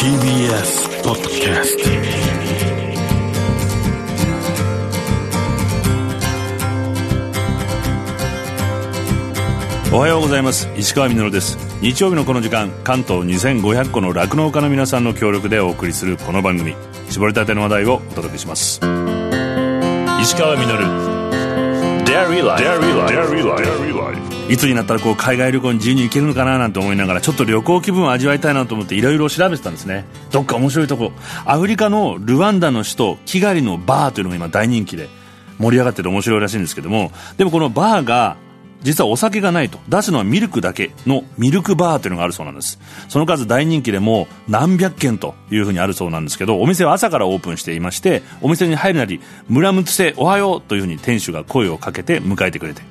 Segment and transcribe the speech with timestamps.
[0.00, 1.76] TBS ポッドキャス
[9.90, 10.70] トおはようございます。
[10.74, 11.58] 石川みのるです。
[11.82, 16.74] 日曜日のこの時間関東2500個の酪農家の皆さんの協力でお送りするこの番組。
[17.10, 18.80] 絞りたての話題をお届けします。
[20.22, 20.84] 石川みのる。
[22.06, 22.64] Dairy Life.
[22.64, 23.99] Dairy Life.
[24.50, 30.04] いつになったらこう海外旅行に自由に行けるのかななんて思いながらちょっと旅行気分を味わいたいなと思っていろいろ調べてたんですね。
[30.32, 31.12] どっか面白いとこ
[31.44, 35.08] アフリカのルワンダの首都キガリのバーというのが今大人気で
[35.58, 38.36] 盛り上がってて面白いらしいんですけどもでもこのバーが
[38.82, 42.80] 実はお酒がないと出すのはミルクだけのミルクバーというのがあるそうなんです。
[43.08, 52.82] その数大人気でも何百件というふうにあるそうなんですけどお店は朝からオープンしていましてお店に入るなり「村ムツセおはよう」というふうに店主が声をかけて迎えてくれて。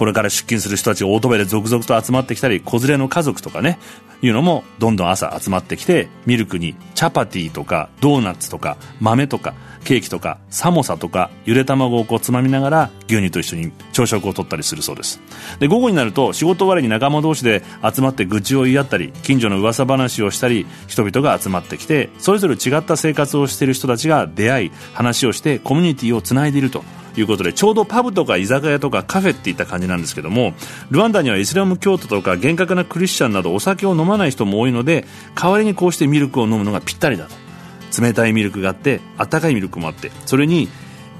[0.00, 3.78] これから出勤する人たちがオートバイで続々と集まってきたり子連れの家族とかね
[4.22, 9.52] いうのもどんどん朝集まってきてミルクにチャパティとかドーナツとか豆とか
[9.84, 15.20] ケーキとかサモサとかゆで卵をこうつまみながら牛乳と一緒に朝食をとったりするそうです。
[15.58, 26.84] で午後になると仕事終わりに仲間同士で集まって愚痴を言い合ったり近所の噂話をしたり人々が集まってきてそれぞれ違った生活をしている人たちが出会い話をしてコミュニティをつないでいると。
[27.16, 30.54] いうことでちょうどパブとか居酒屋とかカフェっていった感じなんですけども
[30.90, 37.50] ルワンダにはイスラム教徒とか厳格なクリスチャンなどお酒を飲まない人も多いので代わりにこうしてミルクを飲むのがぴったりだと。
[38.00, 40.68] 冷たいミルクがあって温かいミルクもあってそれに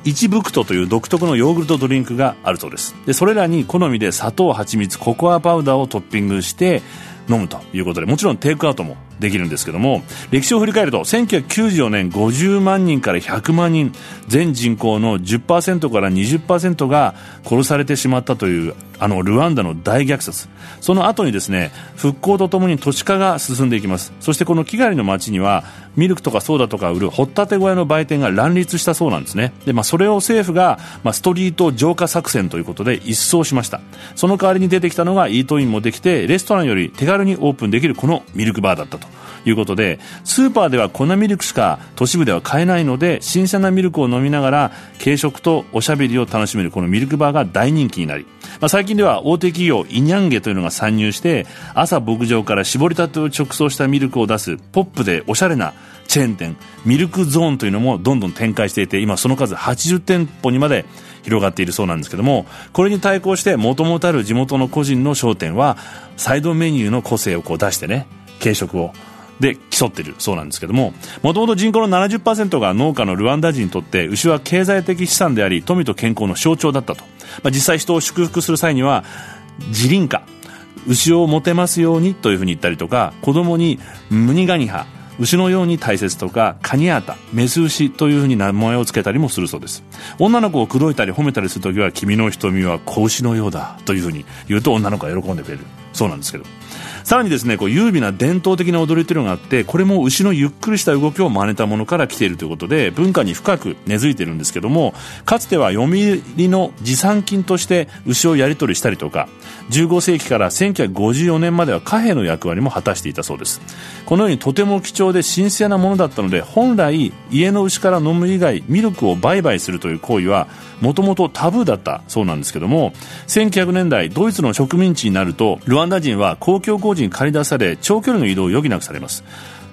[0.05, 2.95] イチブクトという独特のヨーグルトドリンクがあるそうです。
[3.05, 6.81] でそれらに好みで砂糖蜂蜜ココアパウダーをトッピングして
[7.29, 13.93] 飲むということでもちろんテイクアウトもできるんですけども歴史を振り返ると1994年50万人から100万人
[14.27, 20.49] 全人口の10%から20%が殺されてしまったというあのルワンダの大虐殺。
[20.81, 24.13] その後にですね復興とともに都市化が進んでいきます。
[24.21, 25.65] そしてこのキガリの街には
[25.97, 29.53] ミルクとかソーダとか売る掘ったて小屋の売店が乱立したそうなんですね。
[29.65, 33.81] で、まあ、それを政府が、まあ、ストリート浄化作戦ということで一掃しました。
[34.15, 39.09] その代わりに出てきたのがイートインもできてレストランより手軽にオープンできるこのミルクバーだったと。
[39.45, 44.73] いうことでスーパーでは粉ミルクしか都市部では買えないので新鮮なミルクを飲みながら
[45.03, 48.27] 軽食とおしゃべりを楽しめるこのミルクバーが大人気になり、
[48.61, 55.75] まあ、最近では大手企業イニャンゲというのが参入して朝牧場から絞りたてを直送したミルクを出すポップでおしゃれな
[56.07, 60.85] チェーン店ミルクゾーンというのもどんどん展開していて今その数80店舗にまで
[61.23, 65.77] 広がっているそうなんですけどもこれに対抗してもともとある地元の個人の商店は
[66.17, 68.09] サイドメニューの個性をこう出してね
[68.41, 68.93] 軽食を。
[69.41, 70.15] で競ってる。
[70.19, 70.93] そうなんですけども。
[71.23, 77.05] もともと人口の70%が農家のルワンダ人にとって牛は経済的資産であり富と健康の象徴だったと、
[77.43, 79.03] まあ、実際人を祝福する際には
[79.69, 80.23] 自輪歌
[80.87, 83.79] 牛をもてますようにというふうに言ったりとか子供に
[84.11, 84.87] ムニガニハ
[85.21, 89.85] 牛のように大切とかカニアータメス牛というふうに名前を付けたりもするそうです。
[90.19, 95.67] 女の子を口説いたり褒めたりするときは君の瞳は子牛のようだというふうに言うと女の子は喜んでくれる。
[96.01, 96.45] そうなんですけど。
[97.05, 104.95] さらにですねこう優美な伝統的な踊りというのがあってこれも牛のゆっくりした動きを真似たものから来ているということで文化に深く根付いているんですけども
[105.25, 109.29] かつては読売の持参金として牛をやり取りしたりとか
[109.71, 113.61] 15世紀から1954年までは貨幣の役割も果たしていたそうです。
[114.07, 120.49] このようにとても貴重で神聖なものだったので本来家の牛から飲む以外ミルクを売買するという行為は
[120.81, 122.93] もともとタブーだったそうなんですけども
[123.29, 129.23] 1900年代ドイツの植民地になるとルワンダ人は公共工事に駆り出され長距離の移動を余儀なくされます。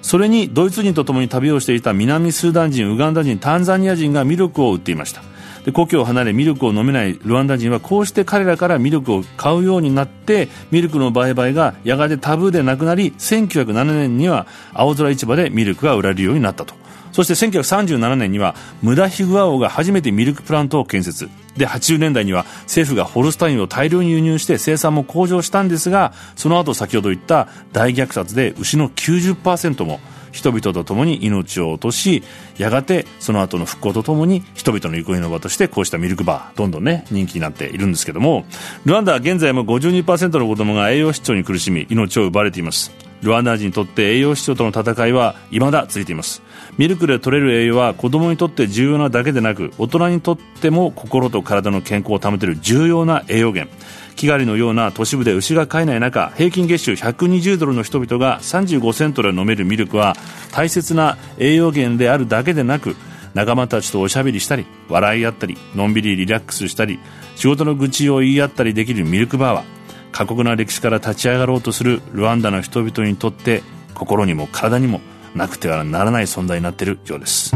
[0.02, 5.22] それにドイツ人と共に旅をしていた南スーダン人ウガンダ人タンザニア人がミルクを売っていました。
[5.64, 16.74] で故郷を離れミルクを飲めないルワンダ人はこうして彼らからミルクを買うようになってミルクの売買がやがてタブーでなくなり1907年には青空市場でミルクが売られるようになったと。
[17.12, 21.28] そして1937年にはムダヒグア王が初めてミルクプラントを建設。
[21.56, 29.98] で80年代には政府がホルスタインを大量に輸入して生産も向上したんですがその後先ほど言った大虐殺で牛の90%も
[30.30, 32.22] 人々と共に命を落とし
[32.58, 38.44] やがてその後の復興とともに人々の憩いの場としてこうしたミルクバーどんどんね人気になっているんですけども。
[38.84, 43.07] ルワンダは現在も52%の子供が栄養失調に苦しみ命を奪われています。
[43.22, 46.42] ルワンダ人にとって栄養失調との戦いは未だ続いています。
[46.76, 53.74] ミルクで取れる栄養は子供にとって重要なだけでなく大人にとっても心と体の健康を保てる重要な栄養源。
[54.18, 60.16] キガリのような都市部で牛が飼えない中平均月収120ドルの人々が35セントで飲めるミルクは
[60.50, 62.96] 大切な栄養源であるだけでなく
[63.34, 66.98] 仲間たちとおしゃべりしたり笑い合ったりのんびりリラックスしたり
[67.36, 69.77] 仕事の愚痴を言い合ったりできるミルクバーは
[70.18, 73.62] 過酷な歴史から立ち上がろうとするルワンダの人々にとって
[73.94, 75.00] 心にも体にも
[75.36, 77.54] なくてはならない存在になっているようです。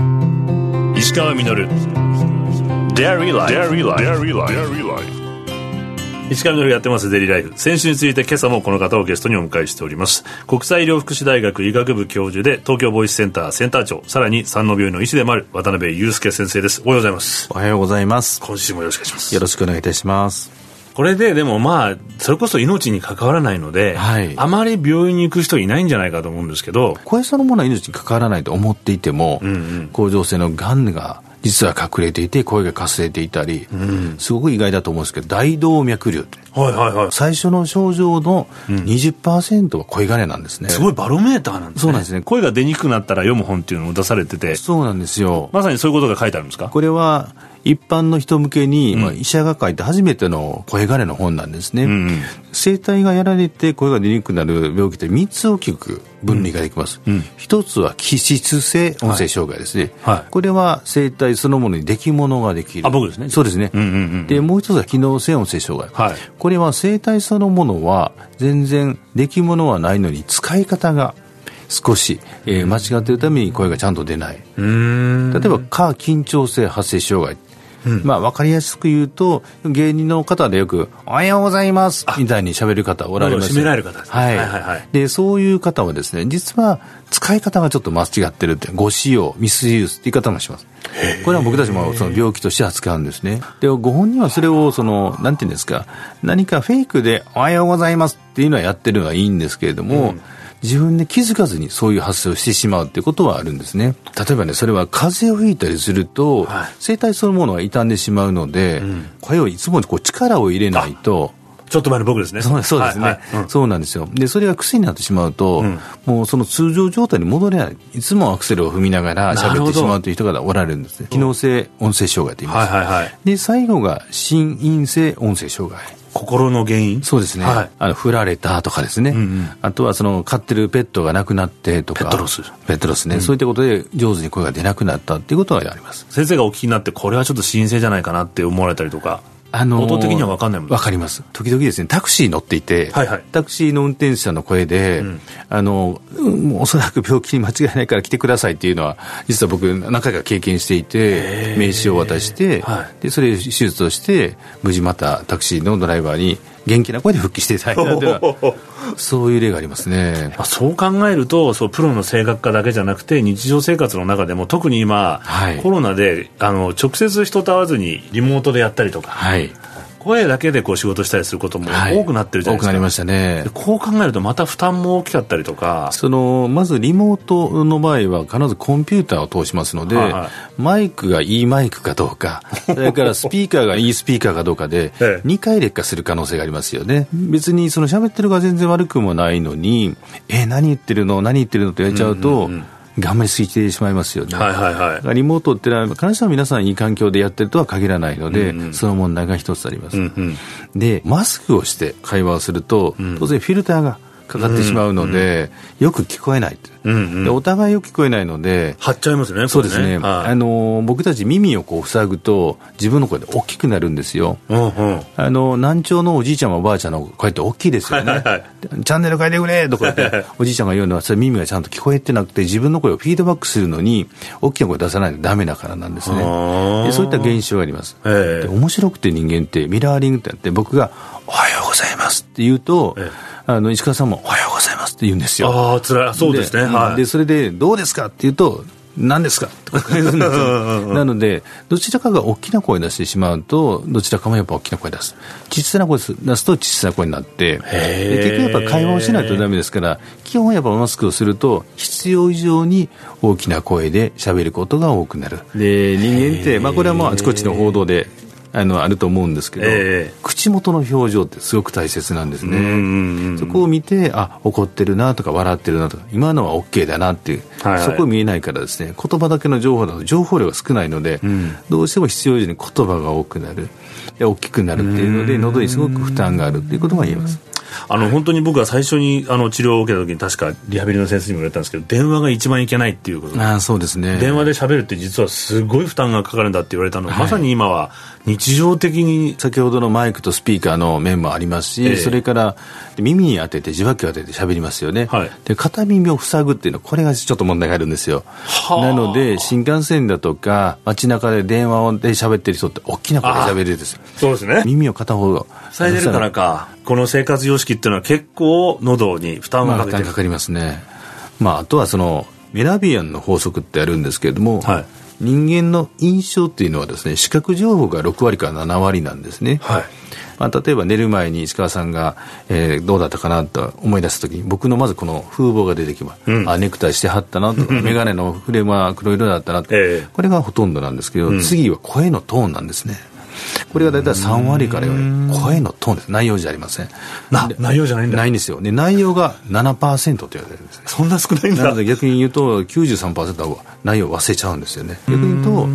[0.97, 1.69] 石川稔。
[6.31, 10.23] 石上のやってますデリライフ先週について今朝もこの方をゲストにお迎えしております。
[10.47, 16.81] 国際医療福祉大学医学部教授で東京ボイスセンターセンター長さらに山王病院の医師でもある渡辺祐介先生です。
[16.85, 17.49] おはようございます。
[17.50, 18.41] おはようございます。
[18.41, 19.35] 今週もよろしくお願いします。
[19.35, 20.62] よろしくお願いいたします
[20.94, 41.81] これででもまあそれこそ命に関わらないので、はい、あまり病院に行く人いないんじゃないかと思うんですけどこれそのものは命に関わらないと思っていても、うんうん、甲状腺のがんが実は隠れていて声がかすれていたり、うん、すごく意外だと思うんですけど大動脈瘤はいはいはい、最初の症状の20%は声金なんですね、すごいバロメーターなんですね。
[41.81, 42.21] そうなんですね。
[42.21, 44.55] 声が出にくくなったら読む本っていうのも出されてて。
[44.56, 45.49] そうなんですよ。
[45.53, 46.69] まさにそういうことが書いてあるんですか？
[46.69, 47.31] これは
[47.64, 52.23] 一般の人向けに、うん、まあ、医者が書いて初めての声がれの本なんですね、うんうん、
[52.53, 60.14] 声帯がやられて声が出にくくなる病気って3つ大きく分類ができます、うん、一つは気質性音声障害ですね、はい。
[60.17, 62.87] はい、これは声帯そのものに出来物ができる。
[62.87, 63.29] あ僕ですね。
[63.29, 71.15] そうですね、うんうんうん、でもう一つは機能性音声障害、はい、これは声帯そのものは全然出来物はないのに使い方が
[71.73, 74.37] 少し、えー、間違っているために声がちゃんと出ない。
[74.56, 77.42] 例えば過緊張性発声障害
[77.87, 84.88] うん、まあ分かりやすく言うと芸人の方でよく「おはようございます」みたいに喋る方おられますられる方です、ね、はい、はいはいはい。
[84.93, 86.81] でそういう方はですね実は
[87.11, 90.67] 使い方がちょっと間違ってるってご使用ミスユースって言い方もします。
[91.25, 93.40] これは僕たちもその病気として扱うんですね。
[93.61, 95.87] でご本人はそれをそのなんていうんですか
[96.23, 100.20] 何かフェイクで「おはようございます」っていうのはやってるのはいいんですけれども、うん
[100.62, 103.97] 自分で気づかずにそういう発生をしてしまうっていうことはあるんですね。
[104.17, 111.32] 例えばね、それは風邪をひいたりすると、はい、声帯そのものが傷んでしまうので、うん、声をいつもこう力を入れないと、
[111.69, 112.43] ちょっと前の僕ですね。
[112.43, 114.06] そうそうですね、はいはいうん、そうなんですよ。
[114.12, 117.76] で、それが癖になってしまうと、うん、もうその通常状態に戻れない。
[117.94, 121.06] いつもアクセルを踏みながら喋ってしまうという人がおられるんですね。
[121.08, 122.73] 機能性音声障害と言います。
[122.73, 125.81] はいはいはい、で、最後が心因性音声障害。
[126.12, 127.03] 心の原因？
[127.03, 132.05] そうですね、はい、あの振られたとかですね、うんうん、あとはその飼ってるペットが亡くなってとか。
[132.05, 132.43] ペットロス。
[132.67, 136.06] ペットロスね、うん、そういったことで上手に声が出なくなったっていうことはあります。
[136.11, 141.22] 先生がお聞きになってこれはちょっと申請じゃないかなって思われたりとかあのー、音的には分かんないもん分かります。
[141.32, 145.20] 時々ですねタクシー乗っていて、はいはい、タクシーの運転手さんの声で、うん、
[145.50, 148.96] あのもうおそらく病気に間違いないから来てくださいっていうのは
[149.28, 158.55] 実は僕何回か経験していて名刺を渡して、はい、でそれ手術をして無事またタクシーのドライバーに元気な声で復帰していただいたというのは
[158.97, 169.50] そういう例がありますね、まあ、そう考えるとそうプロの声楽家だけじゃなくて日常生活の中でも特に今、はい、コロナであの直接人と会わずにリモートでやったりとか、はい、
[170.02, 173.44] 声だけでこう仕事したりすることも多くなってるじゃないですか、はい、多くなりましたね。
[173.54, 175.90] こう考えるとまた負担も大きかったりとか。
[175.93, 187.06] そのまずリモートの場合は必ずコンピューターを通しますので、はいはい、マイクがいいマイクかどうか それからスピーカーがいいスピーカーかどうかで2回劣化する可能性がありますよね。
[187.12, 189.96] 別にその喋ってるが全然悪くもないのに
[190.28, 191.22] え何言ってるの？
[191.22, 191.70] 何言ってるの？
[191.70, 192.64] って言われちゃうと、うんうんうん
[192.99, 194.37] 頑張りすぎてしまいますよね。
[194.37, 194.75] はいはい
[195.05, 195.15] はい。
[195.15, 199.97] リモートってのは、必ずしも皆さんいい環境でやってるとは限らないので、うんうん、その問題が一つあります。
[199.97, 200.12] うん
[200.75, 203.99] うん、で、マスクをして会話をすると、当然フィルターが
[204.29, 206.59] かかってしまうので、よく聞こえない。
[206.84, 218.44] うんうん、でお互いよく聞こえないので張っちゃいますねそうですね、はい、あの僕たち耳をこう塞ぐと自分の声で大きくなるんですよ、うんうん、あの難聴のおじいちゃんもおばあちゃんの声って大きいですよね、はいはい、
[218.84, 224.08] チャンネル変えてくれとかっておじいちゃんが言うのはそれ耳がちゃんと聞こえてなくて自分の声をフィードバックするのに
[224.41, 226.19] 大きな声出さないとダメだからなんですね。
[226.19, 227.96] でそういった現象があります。
[228.05, 230.91] で面白くて人間ってミラーリングってあって僕が
[231.27, 232.96] 「おはようございます」って言うと、
[233.46, 235.48] あの石川さんも「おはようございます」って言うんですよ。
[235.51, 236.62] ああつらそうですね。
[236.62, 238.64] はい、でそれでどうですかって言うと
[238.94, 239.48] 何ですか？
[239.64, 240.19] とか言うん。
[240.19, 245.17] ですよなので、どちらかが大きな声出してしまうと、どちらかもやっぱ大きな声出す。
[245.48, 252.91] 小さな声出すと小さな声になって、結局やっぱ会話をしないとダメですから、基本はやっぱマスクをすると、必要以上に
[253.22, 255.38] 大きな声で喋ることが多くなる。
[255.55, 258.08] で、人間って、まあこれはもうあちこちの報道で
[258.55, 273.69] あのあると思うんですけど、えー、口元の表情ってすごく大切なんですね、そこを見て、あ怒ってるなとか、笑ってるなとか、今のは OK だなっていう、はいはい、そこ見えないからですね、言葉だけの情報だと情報量が少ないので、うん、どうしても必要以上に言葉が多くなる、
[274.21, 277.52] 大きくなるっていうので、喉にすごく負担があるっていうことが言えます。
[277.88, 283.41] あの本当に僕は最初にあの治療を受けた時に確かリハビリの先生にも言われたんですけど電話が一番いけないっていうこと。
[283.41, 284.19] あそうですね。
[284.19, 287.91] 電話で喋るって実はすごい負担がかかるんだって言われたの、はい、まさに今は
[288.24, 292.56] 日常的に先ほどのマイクとスピーカーの面もありますし、えそれから
[292.98, 298.24] 耳に当てて受話器を当てて喋りますよね、はい、で片耳を塞ぐっていうのはこれがちょっと問題があるんですよ。
[298.70, 304.62] なので新幹線だとか街中で電話で喋ってる人って大きな声で喋れるんですそうですね。
[304.64, 310.82] 耳を片方塞いでるからかこの生活様式っていうのは結構喉に負担がかか,、まあ、かかりますね。
[311.41, 314.84] まああとはそのメラビアンの法則ってあるんですけれども、はい。
[315.20, 319.84] 人間の印象っていうのはですね視覚情報が6割から7割なんですね、はい。
[320.43, 322.17] まあ、例えば寝る前に石川さんが、
[322.48, 332.98] えー、どうだったかなと思い出すときに僕のまずこの風貌が出てきます、うん、あネクタイしてはったなとか 眼鏡のフレームは黒色だったなと、えー、これがほとんどなんですけど、うん、次は声のトーンなんですね
[333.72, 336.89] これが大体3割から4割、声のトーンです、内容じゃありません。
[337.58, 338.61] 内容じゃないんだないんですよ。
[338.61, 340.84] で、内容が7%と言われるんですね。
[340.87, 341.65] そんな少ないんだ。
[341.65, 344.99] なので逆に言うと、93%は内容忘れちゃうんですよね。
[345.08, 345.69] 逆に言うと、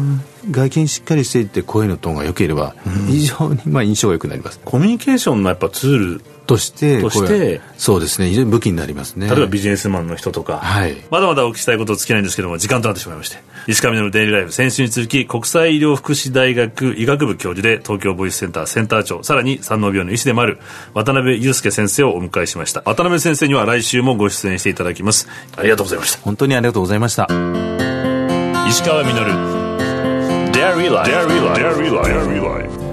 [0.52, 2.76] 外見しっかりしていて声のトーンが良ければ、
[3.08, 4.60] 非常にまあ印象が良くなります。
[4.64, 20.58] コミュニケーションのやっぱツールとしてとしてそうですね非常に武器になりますね例えばビジネスマンの人とか、はい、まだまだお聞きしたいことを尽きないんですけども時間となってしまいまして石上のデイリーライフ先週に続き国際医療福祉大学医学部教授で東京ボイスセンターセンター長さらに山王病院の医師でもある
[20.94, 22.82] 渡辺祐介先生をお迎えしました。
[22.86, 25.28] 渡辺先生には来週もご出演していただきます。
[25.58, 26.22] ありがとうございました。
[26.22, 27.26] 本当にありがとうございました。
[28.70, 29.12] 石川稔。
[30.54, 31.12] Dairy Life.
[31.12, 32.88] Dairy Life.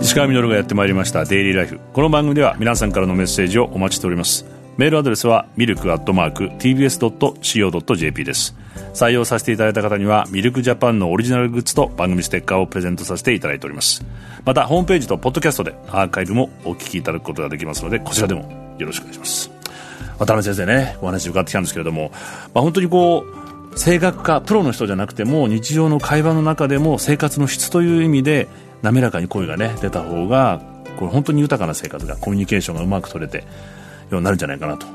[0.00, 8.56] 石川稔がやってまいりました「デイリーライフ」この番組では皆さんからのメッセージをお待ちしておりますメールアドレスはミルクアットマーク TBS.CO.JP です。
[8.94, 14.04] 採用させていただいた方にはミルクジャパンのオリジナルグッズと番組ステッカーをプレゼントさせていただいております。
[14.44, 19.50] またホームページとポッドキャストでアーカイブもお聞きいただくことができますのでこちらでもよろしくお願いします。
[20.18, 22.10] 渡辺先生ねお話伺ってきたんですけれども、
[22.54, 28.48] まあ、本当にこう声楽家プロの人じゃなくても日常の会話の中でも生活の質という意味で
[28.82, 30.60] 滑らかに声がね出た方が
[30.98, 33.44] これ本当に豊かな生活がコミュニケーションがうまく取れて
[34.10, 34.86] ようになるんじゃないかなと。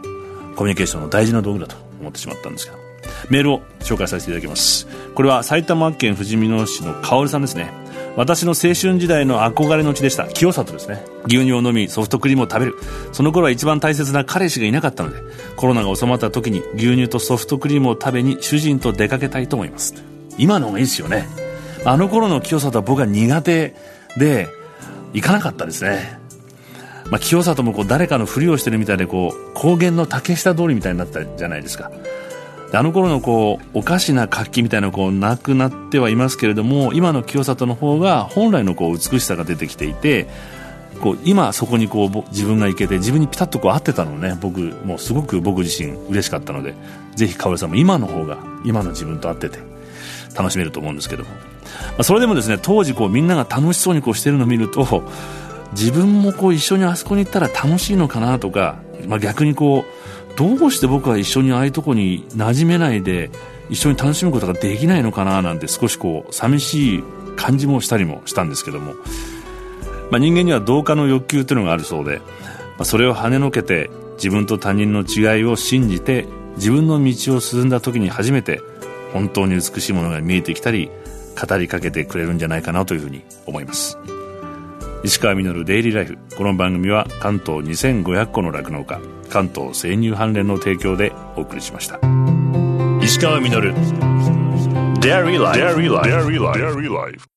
[0.55, 2.77] コミュニケーションの大事な道具だと思ってしまったんですけど。
[3.29, 4.87] メールを紹介させていただきます。
[5.13, 7.71] これは埼玉県ふじみ野市のかおるさんですね。
[8.15, 10.25] 私の青春時代の憧れの地でした。
[10.27, 11.03] 清里ですね。
[11.25, 12.75] 牛乳を飲みソフトクリームを食べる。
[13.11, 15.17] その頃は一番大切な彼氏がいなかったので
[15.55, 19.93] コロナが収まった時に牛乳とソフトクリームを食べに主人と出かけたいと思います。
[20.37, 21.27] 今の方がいいですよね。
[21.83, 23.75] あの頃の清里は僕は苦手
[24.17, 24.47] で
[25.13, 26.19] 行かなかったですね、
[27.11, 31.91] まあ、清里もこう誰かのふりをしてるみたいでこう高原の竹下通りみたいになったじゃないですか。
[32.73, 40.27] あの頃のこうおかしな活気みたいなこうなくなってはいますけれども今の清里の方が本来のこう美しさが出てきていて
[40.99, 44.37] こう今そこにこう自分が行けて自分にピタッとこう合ってたのね。
[44.41, 46.73] 僕もうすごく僕自身嬉しかったので
[47.15, 49.59] ぜひ香織さんも今の方が今の自分と合ってて
[50.35, 51.29] 楽しめると思うんですけども。
[51.29, 51.37] ま
[51.99, 55.03] あ、それでもですね当時こうみんなが楽しそうにこうしてるのを見ると
[55.71, 63.29] 自分もこう一緒にあそこに行ったら楽しいのかなとか、まあ、逆にこうどうして僕は一緒にああいうとこに馴染めないで
[63.69, 67.03] 一緒に楽しむことができないのかななんて少しこう寂しい
[67.35, 68.93] 感じもしたりもしたんですけども、
[70.11, 72.23] まあ、人間には同化の欲求というのがあるそうで、ま
[72.79, 76.25] あ、それを跳ねのけて自分と他人の違いを信じて
[76.57, 78.61] 自分の道を進んだ時に初めて
[79.13, 80.89] 本当に美しいものが見えてきたり
[81.35, 83.97] 語りかけてくれるんじゃないかなというふうに思います。
[85.05, 86.17] 石川稔デイリーライフ。
[86.35, 91.99] この番組は関東2500個の酪農家関東生乳関連の提供でお送りしました。
[93.03, 93.71] 石川稔。
[95.01, 95.37] Dairy
[96.89, 97.34] Life